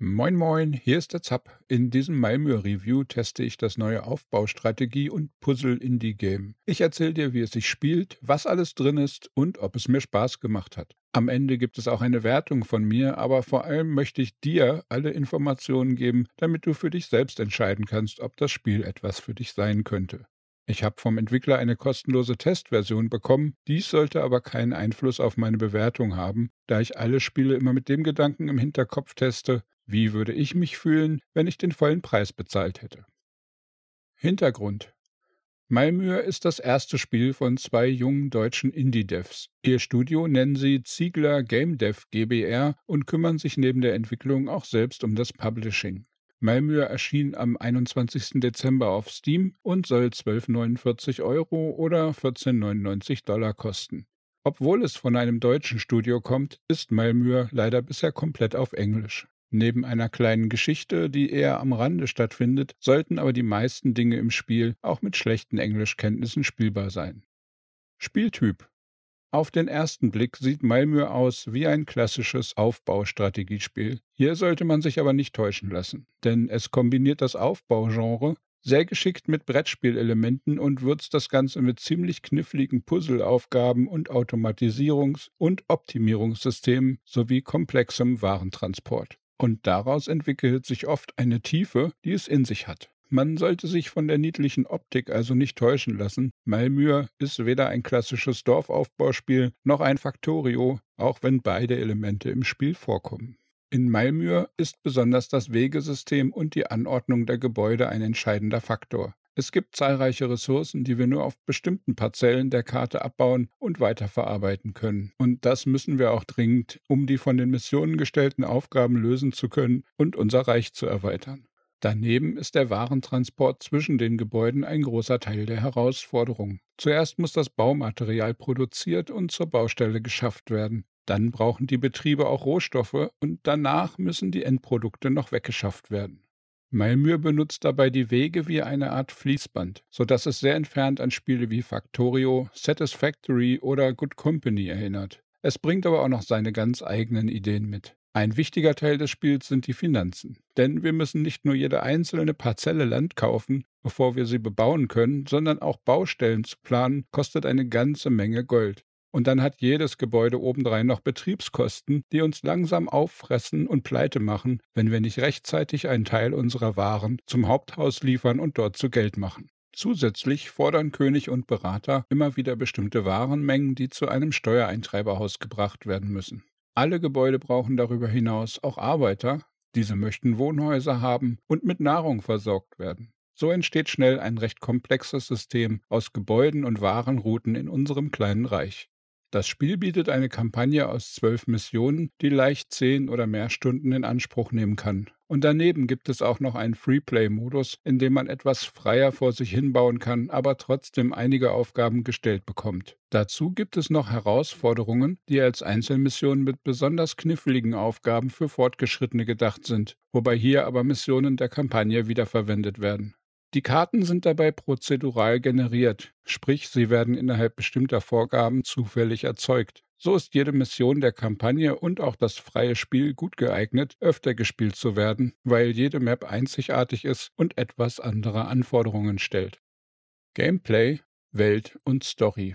[0.00, 1.58] Moin Moin, hier ist der Zapp.
[1.66, 6.54] In diesem Malmö-Review teste ich das neue Aufbaustrategie- und Puzzle-Indie-Game.
[6.66, 10.00] Ich erzähle dir, wie es sich spielt, was alles drin ist und ob es mir
[10.00, 10.94] Spaß gemacht hat.
[11.10, 14.84] Am Ende gibt es auch eine Wertung von mir, aber vor allem möchte ich dir
[14.88, 19.34] alle Informationen geben, damit du für dich selbst entscheiden kannst, ob das Spiel etwas für
[19.34, 20.26] dich sein könnte.
[20.66, 25.56] Ich habe vom Entwickler eine kostenlose Testversion bekommen, dies sollte aber keinen Einfluss auf meine
[25.56, 30.32] Bewertung haben, da ich alle Spiele immer mit dem Gedanken im Hinterkopf teste, wie würde
[30.32, 33.06] ich mich fühlen, wenn ich den vollen Preis bezahlt hätte?
[34.14, 34.94] Hintergrund
[35.70, 39.48] Malmö ist das erste Spiel von zwei jungen deutschen Indie-Devs.
[39.62, 44.64] Ihr Studio nennen sie Ziegler Game Dev GbR und kümmern sich neben der Entwicklung auch
[44.64, 46.06] selbst um das Publishing.
[46.40, 48.40] Malmö erschien am 21.
[48.40, 54.06] Dezember auf Steam und soll 12,49 Euro oder 14,99 Dollar kosten.
[54.44, 59.26] Obwohl es von einem deutschen Studio kommt, ist Malmö leider bisher komplett auf Englisch.
[59.50, 64.30] Neben einer kleinen Geschichte, die eher am Rande stattfindet, sollten aber die meisten Dinge im
[64.30, 67.24] Spiel auch mit schlechten Englischkenntnissen spielbar sein.
[67.96, 68.68] Spieltyp
[69.30, 74.00] auf den ersten Blick sieht Malmö aus wie ein klassisches Aufbaustrategiespiel.
[74.14, 79.28] Hier sollte man sich aber nicht täuschen lassen, denn es kombiniert das Aufbaugenre sehr geschickt
[79.28, 87.42] mit Brettspielelementen und würzt das Ganze mit ziemlich kniffligen Puzzleaufgaben und Automatisierungs- und Optimierungssystemen sowie
[87.42, 92.90] komplexem Warentransport und daraus entwickelt sich oft eine Tiefe, die es in sich hat.
[93.10, 96.30] Man sollte sich von der niedlichen Optik also nicht täuschen lassen.
[96.44, 102.74] Malmö ist weder ein klassisches Dorfaufbauspiel noch ein Factorio, auch wenn beide Elemente im Spiel
[102.74, 103.38] vorkommen.
[103.70, 109.14] In Malmö ist besonders das Wegesystem und die Anordnung der Gebäude ein entscheidender Faktor.
[109.38, 114.74] Es gibt zahlreiche Ressourcen, die wir nur auf bestimmten Parzellen der Karte abbauen und weiterverarbeiten
[114.74, 115.12] können.
[115.16, 119.48] Und das müssen wir auch dringend, um die von den Missionen gestellten Aufgaben lösen zu
[119.48, 121.46] können und unser Reich zu erweitern.
[121.78, 126.58] Daneben ist der Warentransport zwischen den Gebäuden ein großer Teil der Herausforderung.
[126.76, 130.84] Zuerst muss das Baumaterial produziert und zur Baustelle geschafft werden.
[131.06, 136.24] Dann brauchen die Betriebe auch Rohstoffe und danach müssen die Endprodukte noch weggeschafft werden.
[136.70, 141.48] Malmö benutzt dabei die Wege wie eine Art Fließband, sodass es sehr entfernt an Spiele
[141.48, 145.22] wie Factorio, Satisfactory oder Good Company erinnert.
[145.40, 147.96] Es bringt aber auch noch seine ganz eigenen Ideen mit.
[148.12, 152.34] Ein wichtiger Teil des Spiels sind die Finanzen, denn wir müssen nicht nur jede einzelne
[152.34, 157.68] Parzelle Land kaufen, bevor wir sie bebauen können, sondern auch Baustellen zu planen kostet eine
[157.68, 158.84] ganze Menge Gold.
[159.10, 164.60] Und dann hat jedes Gebäude obendrein noch Betriebskosten, die uns langsam auffressen und pleite machen,
[164.74, 169.16] wenn wir nicht rechtzeitig einen Teil unserer Waren zum Haupthaus liefern und dort zu Geld
[169.16, 169.50] machen.
[169.72, 176.10] Zusätzlich fordern König und Berater immer wieder bestimmte Warenmengen, die zu einem Steuereintreiberhaus gebracht werden
[176.10, 176.42] müssen.
[176.74, 179.44] Alle Gebäude brauchen darüber hinaus auch Arbeiter,
[179.74, 183.12] diese möchten Wohnhäuser haben und mit Nahrung versorgt werden.
[183.34, 188.90] So entsteht schnell ein recht komplexes System aus Gebäuden und Warenrouten in unserem kleinen Reich.
[189.30, 194.04] Das Spiel bietet eine Kampagne aus zwölf Missionen, die leicht zehn oder mehr Stunden in
[194.04, 195.10] Anspruch nehmen kann.
[195.26, 199.50] Und daneben gibt es auch noch einen Freeplay-Modus, in dem man etwas freier vor sich
[199.50, 202.96] hinbauen kann, aber trotzdem einige Aufgaben gestellt bekommt.
[203.10, 209.66] Dazu gibt es noch Herausforderungen, die als Einzelmissionen mit besonders kniffligen Aufgaben für Fortgeschrittene gedacht
[209.66, 213.14] sind, wobei hier aber Missionen der Kampagne wiederverwendet werden.
[213.54, 219.82] Die Karten sind dabei prozedural generiert, sprich sie werden innerhalb bestimmter Vorgaben zufällig erzeugt.
[219.96, 224.76] So ist jede Mission der Kampagne und auch das freie Spiel gut geeignet, öfter gespielt
[224.76, 229.60] zu werden, weil jede Map einzigartig ist und etwas andere Anforderungen stellt.
[230.34, 231.00] Gameplay,
[231.32, 232.54] Welt und Story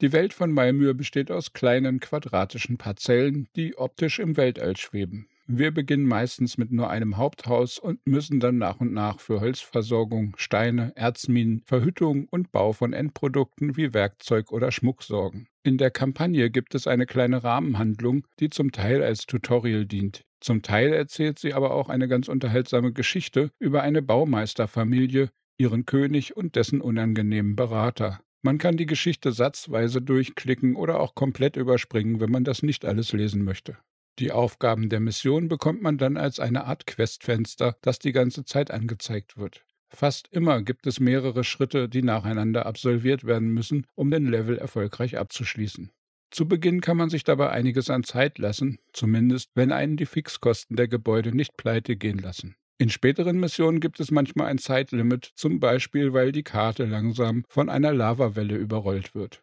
[0.00, 5.28] die Welt von Malmö besteht aus kleinen quadratischen Parzellen, die optisch im Weltall schweben.
[5.52, 10.36] Wir beginnen meistens mit nur einem Haupthaus und müssen dann nach und nach für Holzversorgung,
[10.36, 15.48] Steine, Erzminen, Verhüttung und Bau von Endprodukten wie Werkzeug oder Schmuck sorgen.
[15.64, 20.22] In der Kampagne gibt es eine kleine Rahmenhandlung, die zum Teil als Tutorial dient.
[20.38, 26.36] Zum Teil erzählt sie aber auch eine ganz unterhaltsame Geschichte über eine Baumeisterfamilie, ihren König
[26.36, 28.20] und dessen unangenehmen Berater.
[28.42, 33.12] Man kann die Geschichte satzweise durchklicken oder auch komplett überspringen, wenn man das nicht alles
[33.12, 33.78] lesen möchte.
[34.18, 38.70] Die Aufgaben der Mission bekommt man dann als eine Art Questfenster, das die ganze Zeit
[38.70, 39.64] angezeigt wird.
[39.88, 45.18] Fast immer gibt es mehrere Schritte, die nacheinander absolviert werden müssen, um den Level erfolgreich
[45.18, 45.90] abzuschließen.
[46.30, 50.76] Zu Beginn kann man sich dabei einiges an Zeit lassen, zumindest wenn einen die Fixkosten
[50.76, 52.54] der Gebäude nicht pleite gehen lassen.
[52.78, 57.68] In späteren Missionen gibt es manchmal ein Zeitlimit, zum Beispiel weil die Karte langsam von
[57.68, 59.42] einer Lavawelle überrollt wird.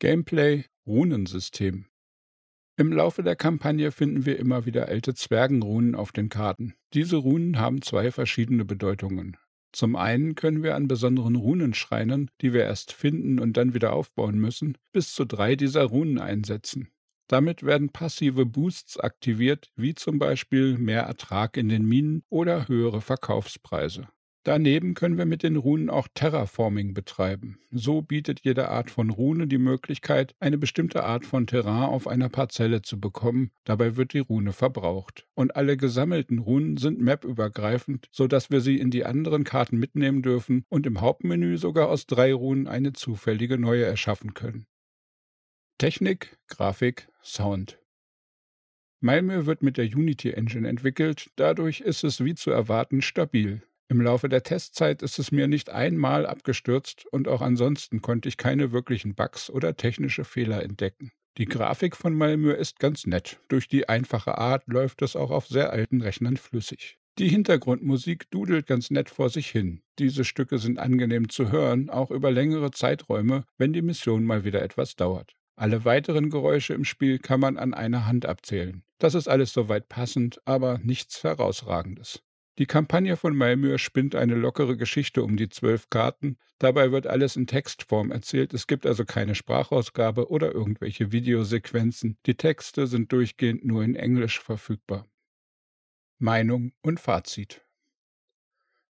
[0.00, 1.86] Gameplay Runensystem
[2.78, 6.74] Im Laufe der Kampagne finden wir immer wieder alte Zwergenrunen auf den Karten.
[6.94, 9.36] Diese Runen haben zwei verschiedene Bedeutungen.
[9.72, 14.38] Zum einen können wir an besonderen Runenschreinen, die wir erst finden und dann wieder aufbauen
[14.38, 16.88] müssen, bis zu drei dieser Runen einsetzen.
[17.28, 23.02] Damit werden passive Boosts aktiviert, wie zum Beispiel mehr Ertrag in den Minen oder höhere
[23.02, 24.08] Verkaufspreise.
[24.44, 27.60] Daneben können wir mit den Runen auch Terraforming betreiben.
[27.70, 32.28] So bietet jede Art von Rune die Möglichkeit, eine bestimmte Art von Terrain auf einer
[32.28, 33.52] Parzelle zu bekommen.
[33.62, 35.28] Dabei wird die Rune verbraucht.
[35.34, 40.64] Und alle gesammelten Runen sind mapübergreifend, sodass wir sie in die anderen Karten mitnehmen dürfen
[40.68, 44.66] und im Hauptmenü sogar aus drei Runen eine zufällige neue erschaffen können.
[45.78, 47.78] Technik, Grafik, Sound.
[49.00, 53.62] Malmö wird mit der Unity Engine entwickelt, dadurch ist es wie zu erwarten stabil.
[53.92, 58.38] Im Laufe der Testzeit ist es mir nicht einmal abgestürzt und auch ansonsten konnte ich
[58.38, 61.12] keine wirklichen Bugs oder technische Fehler entdecken.
[61.36, 63.38] Die Grafik von Malmö ist ganz nett.
[63.48, 66.96] Durch die einfache Art läuft es auch auf sehr alten Rechnern flüssig.
[67.18, 69.82] Die Hintergrundmusik dudelt ganz nett vor sich hin.
[69.98, 74.62] Diese Stücke sind angenehm zu hören, auch über längere Zeiträume, wenn die Mission mal wieder
[74.62, 75.36] etwas dauert.
[75.54, 78.84] Alle weiteren Geräusche im Spiel kann man an einer Hand abzählen.
[78.98, 82.22] Das ist alles soweit passend, aber nichts Herausragendes.
[82.58, 86.36] Die Kampagne von Malmö spinnt eine lockere Geschichte um die zwölf Karten.
[86.58, 88.52] Dabei wird alles in Textform erzählt.
[88.52, 92.18] Es gibt also keine Sprachausgabe oder irgendwelche Videosequenzen.
[92.26, 95.08] Die Texte sind durchgehend nur in Englisch verfügbar.
[96.18, 97.64] Meinung und Fazit.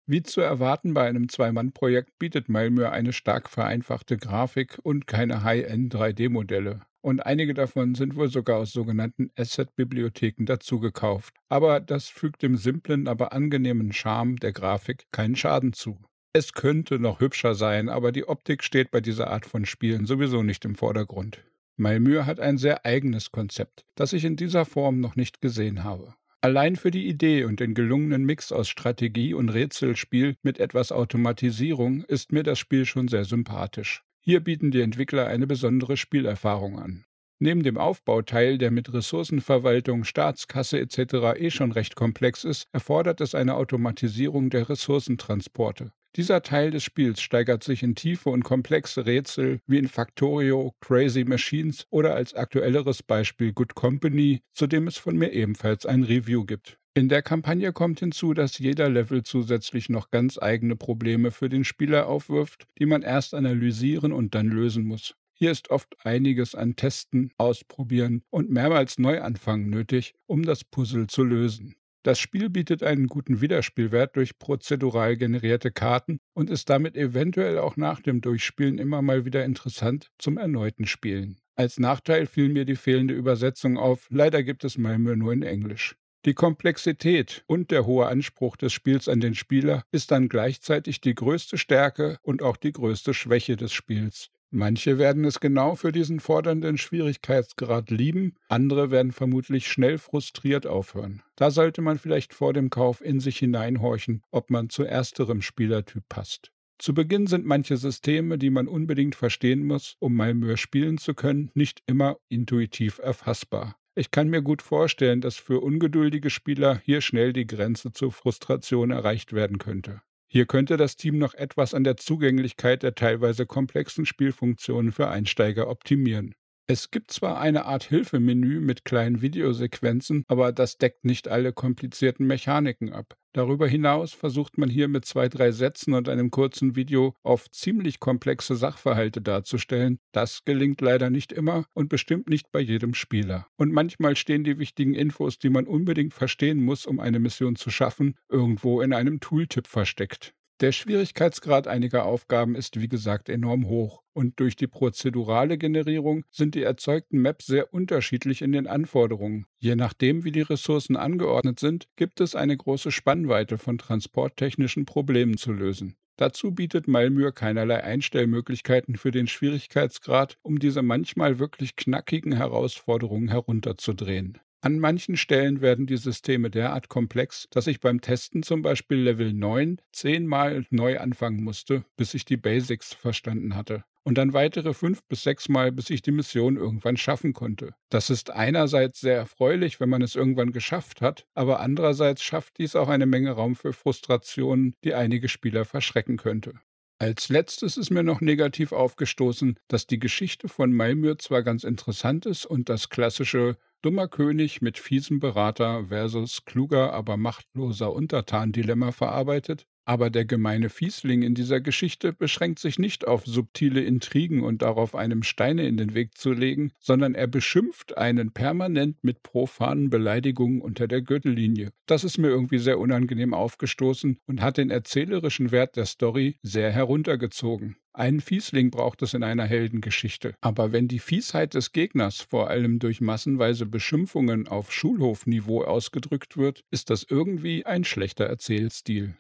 [0.07, 5.95] Wie zu erwarten bei einem Zwei-Mann-Projekt bietet Malmö eine stark vereinfachte Grafik und keine High-End
[5.95, 11.35] 3D-Modelle und einige davon sind wohl sogar aus sogenannten Asset-Bibliotheken dazugekauft.
[11.49, 15.99] Aber das fügt dem simplen, aber angenehmen Charme der Grafik keinen Schaden zu.
[16.33, 20.43] Es könnte noch hübscher sein, aber die Optik steht bei dieser Art von Spielen sowieso
[20.43, 21.43] nicht im Vordergrund.
[21.77, 26.15] Malmö hat ein sehr eigenes Konzept, das ich in dieser Form noch nicht gesehen habe.
[26.43, 32.03] Allein für die Idee und den gelungenen Mix aus Strategie und Rätselspiel mit etwas Automatisierung
[32.05, 34.05] ist mir das Spiel schon sehr sympathisch.
[34.21, 37.05] Hier bieten die Entwickler eine besondere Spielerfahrung an.
[37.39, 41.39] Neben dem Aufbauteil, der mit Ressourcenverwaltung, Staatskasse etc.
[41.39, 45.93] eh schon recht komplex ist, erfordert es eine Automatisierung der Ressourcentransporte.
[46.17, 51.25] Dieser Teil des Spiels steigert sich in tiefe und komplexe Rätsel wie in Factorio, Crazy
[51.25, 56.45] Machines oder als aktuelleres Beispiel Good Company, zu dem es von mir ebenfalls ein Review
[56.45, 56.80] gibt.
[57.01, 61.65] In der Kampagne kommt hinzu, dass jeder Level zusätzlich noch ganz eigene Probleme für den
[61.65, 65.15] Spieler aufwirft, die man erst analysieren und dann lösen muss.
[65.33, 71.25] Hier ist oft einiges an Testen, Ausprobieren und mehrmals Neuanfangen nötig, um das Puzzle zu
[71.25, 71.75] lösen.
[72.03, 77.79] Das Spiel bietet einen guten Wiederspielwert durch prozedural generierte Karten und ist damit eventuell auch
[77.79, 81.39] nach dem Durchspielen immer mal wieder interessant zum erneuten Spielen.
[81.57, 85.97] Als Nachteil fiel mir die fehlende Übersetzung auf, leider gibt es Malmö nur in Englisch.
[86.27, 91.15] Die Komplexität und der hohe Anspruch des Spiels an den Spieler ist dann gleichzeitig die
[91.15, 94.29] größte Stärke und auch die größte Schwäche des Spiels.
[94.51, 101.23] Manche werden es genau für diesen fordernden Schwierigkeitsgrad lieben, andere werden vermutlich schnell frustriert aufhören.
[101.37, 106.03] Da sollte man vielleicht vor dem Kauf in sich hineinhorchen, ob man zu ersterem Spielertyp
[106.11, 106.53] passt.
[106.79, 111.51] Zu Beginn sind manche Systeme, die man unbedingt verstehen muss, um Malmö spielen zu können,
[111.55, 113.80] nicht immer intuitiv erfassbar.
[113.97, 118.91] Ich kann mir gut vorstellen, dass für ungeduldige Spieler hier schnell die Grenze zur Frustration
[118.91, 120.01] erreicht werden könnte.
[120.29, 125.69] Hier könnte das Team noch etwas an der Zugänglichkeit der teilweise komplexen Spielfunktionen für Einsteiger
[125.69, 126.35] optimieren.
[126.69, 132.29] Es gibt zwar eine Art Hilfemenü mit kleinen Videosequenzen, aber das deckt nicht alle komplizierten
[132.29, 133.17] Mechaniken ab.
[133.33, 138.01] Darüber hinaus versucht man hier mit zwei, drei Sätzen und einem kurzen Video oft ziemlich
[138.01, 140.01] komplexe Sachverhalte darzustellen.
[140.11, 143.47] Das gelingt leider nicht immer und bestimmt nicht bei jedem Spieler.
[143.57, 147.71] Und manchmal stehen die wichtigen Infos, die man unbedingt verstehen muss, um eine Mission zu
[147.71, 150.35] schaffen, irgendwo in einem Tooltip versteckt.
[150.61, 156.55] Der Schwierigkeitsgrad einiger Aufgaben ist wie gesagt enorm hoch und durch die prozedurale Generierung sind
[156.55, 159.47] die erzeugten Maps sehr unterschiedlich in den Anforderungen.
[159.59, 165.39] Je nachdem, wie die Ressourcen angeordnet sind, gibt es eine große Spannweite von transporttechnischen Problemen
[165.39, 165.97] zu lösen.
[166.19, 174.39] Dazu bietet Malmür keinerlei Einstellmöglichkeiten für den Schwierigkeitsgrad, um diese manchmal wirklich knackigen Herausforderungen herunterzudrehen.
[174.63, 179.33] An manchen Stellen werden die Systeme derart komplex, dass ich beim Testen zum Beispiel Level
[179.33, 183.85] 9 zehnmal neu anfangen musste, bis ich die Basics verstanden hatte.
[184.03, 187.75] Und dann weitere fünf bis sechs Mal, bis ich die Mission irgendwann schaffen konnte.
[187.89, 192.77] Das ist einerseits sehr erfreulich, wenn man es irgendwann geschafft hat, aber andererseits schafft dies
[192.77, 196.61] auch eine Menge Raum für Frustrationen, die einige Spieler verschrecken könnte.
[196.99, 202.27] Als letztes ist mir noch negativ aufgestoßen, dass die Geschichte von Malmö zwar ganz interessant
[202.27, 209.67] ist und das klassische Dummer König mit fiesem Berater versus kluger, aber machtloser Untertan-Dilemma verarbeitet.
[209.91, 214.95] Aber der gemeine Fiesling in dieser Geschichte beschränkt sich nicht auf subtile Intrigen und darauf,
[214.95, 220.61] einem Steine in den Weg zu legen, sondern er beschimpft einen permanent mit profanen Beleidigungen
[220.61, 221.73] unter der Gürtellinie.
[221.87, 226.71] Das ist mir irgendwie sehr unangenehm aufgestoßen und hat den erzählerischen Wert der Story sehr
[226.71, 227.75] heruntergezogen.
[227.93, 230.35] Einen Fiesling braucht es in einer Heldengeschichte.
[230.41, 236.63] Aber wenn die Fiesheit des Gegners vor allem durch massenweise Beschimpfungen auf Schulhofniveau ausgedrückt wird,
[236.71, 239.17] ist das irgendwie ein schlechter Erzählstil.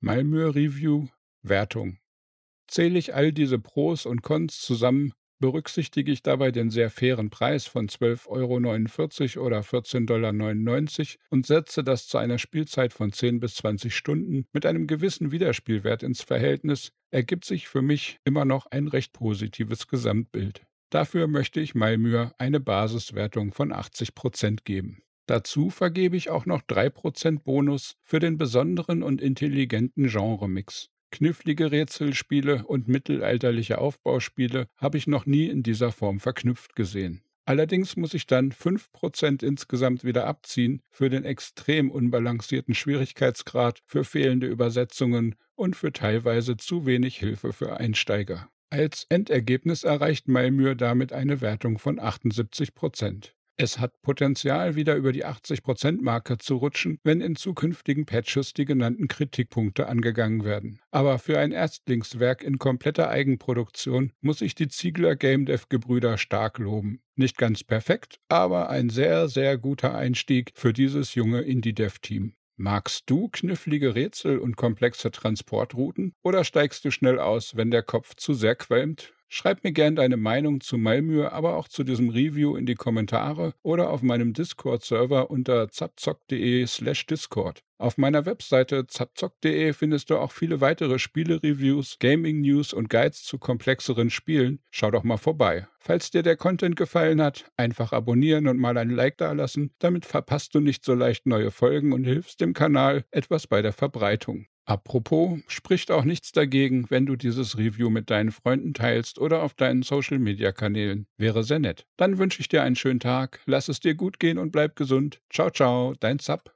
[0.00, 1.08] Malmö Review
[1.42, 1.98] Wertung
[2.68, 7.66] Zähle ich all diese Pros und Cons zusammen, berücksichtige ich dabei den sehr fairen Preis
[7.66, 13.54] von 12,49 Euro oder 14,99 Dollar und setze das zu einer Spielzeit von 10 bis
[13.56, 18.88] 20 Stunden mit einem gewissen Wiederspielwert ins Verhältnis, ergibt sich für mich immer noch ein
[18.88, 20.66] recht positives Gesamtbild.
[20.90, 25.02] Dafür möchte ich Malmür eine Basiswertung von 80 Prozent geben.
[25.26, 30.90] Dazu vergebe ich auch noch 3% Bonus für den besonderen und intelligenten Genremix.
[31.10, 37.22] Knifflige Rätselspiele und mittelalterliche Aufbauspiele habe ich noch nie in dieser Form verknüpft gesehen.
[37.44, 44.48] Allerdings muss ich dann 5% insgesamt wieder abziehen für den extrem unbalancierten Schwierigkeitsgrad, für fehlende
[44.48, 48.48] Übersetzungen und für teilweise zu wenig Hilfe für Einsteiger.
[48.68, 53.35] Als Endergebnis erreicht Malmür damit eine Wertung von 78%.
[53.58, 59.08] Es hat Potenzial, wieder über die 80%-Marke zu rutschen, wenn in zukünftigen Patches die genannten
[59.08, 60.78] Kritikpunkte angegangen werden.
[60.90, 66.58] Aber für ein Erstlingswerk in kompletter Eigenproduktion muss ich die Ziegler Game Dev Gebrüder stark
[66.58, 67.00] loben.
[67.14, 72.34] Nicht ganz perfekt, aber ein sehr, sehr guter Einstieg für dieses junge Indie-Dev-Team.
[72.58, 78.16] Magst du knifflige Rätsel und komplexe Transportrouten oder steigst du schnell aus, wenn der Kopf
[78.16, 79.15] zu sehr qualmt?
[79.28, 83.54] Schreib mir gern deine Meinung zu Malmö, aber auch zu diesem Review in die Kommentare
[83.62, 87.62] oder auf meinem Discord-Server unter zapzock.de slash Discord.
[87.78, 94.08] Auf meiner Webseite zapzock.de findest du auch viele weitere Spiele-Reviews, Gaming-News und Guides zu komplexeren
[94.08, 94.60] Spielen.
[94.70, 95.66] Schau doch mal vorbei.
[95.78, 99.72] Falls dir der Content gefallen hat, einfach abonnieren und mal ein Like dalassen.
[99.78, 103.72] Damit verpasst du nicht so leicht neue Folgen und hilfst dem Kanal etwas bei der
[103.72, 104.46] Verbreitung.
[104.66, 109.54] Apropos, spricht auch nichts dagegen, wenn du dieses Review mit deinen Freunden teilst oder auf
[109.54, 111.06] deinen Social-Media-Kanälen.
[111.16, 111.86] Wäre sehr nett.
[111.96, 115.20] Dann wünsche ich dir einen schönen Tag, lass es dir gut gehen und bleib gesund.
[115.30, 116.52] Ciao, ciao, dein Zapp.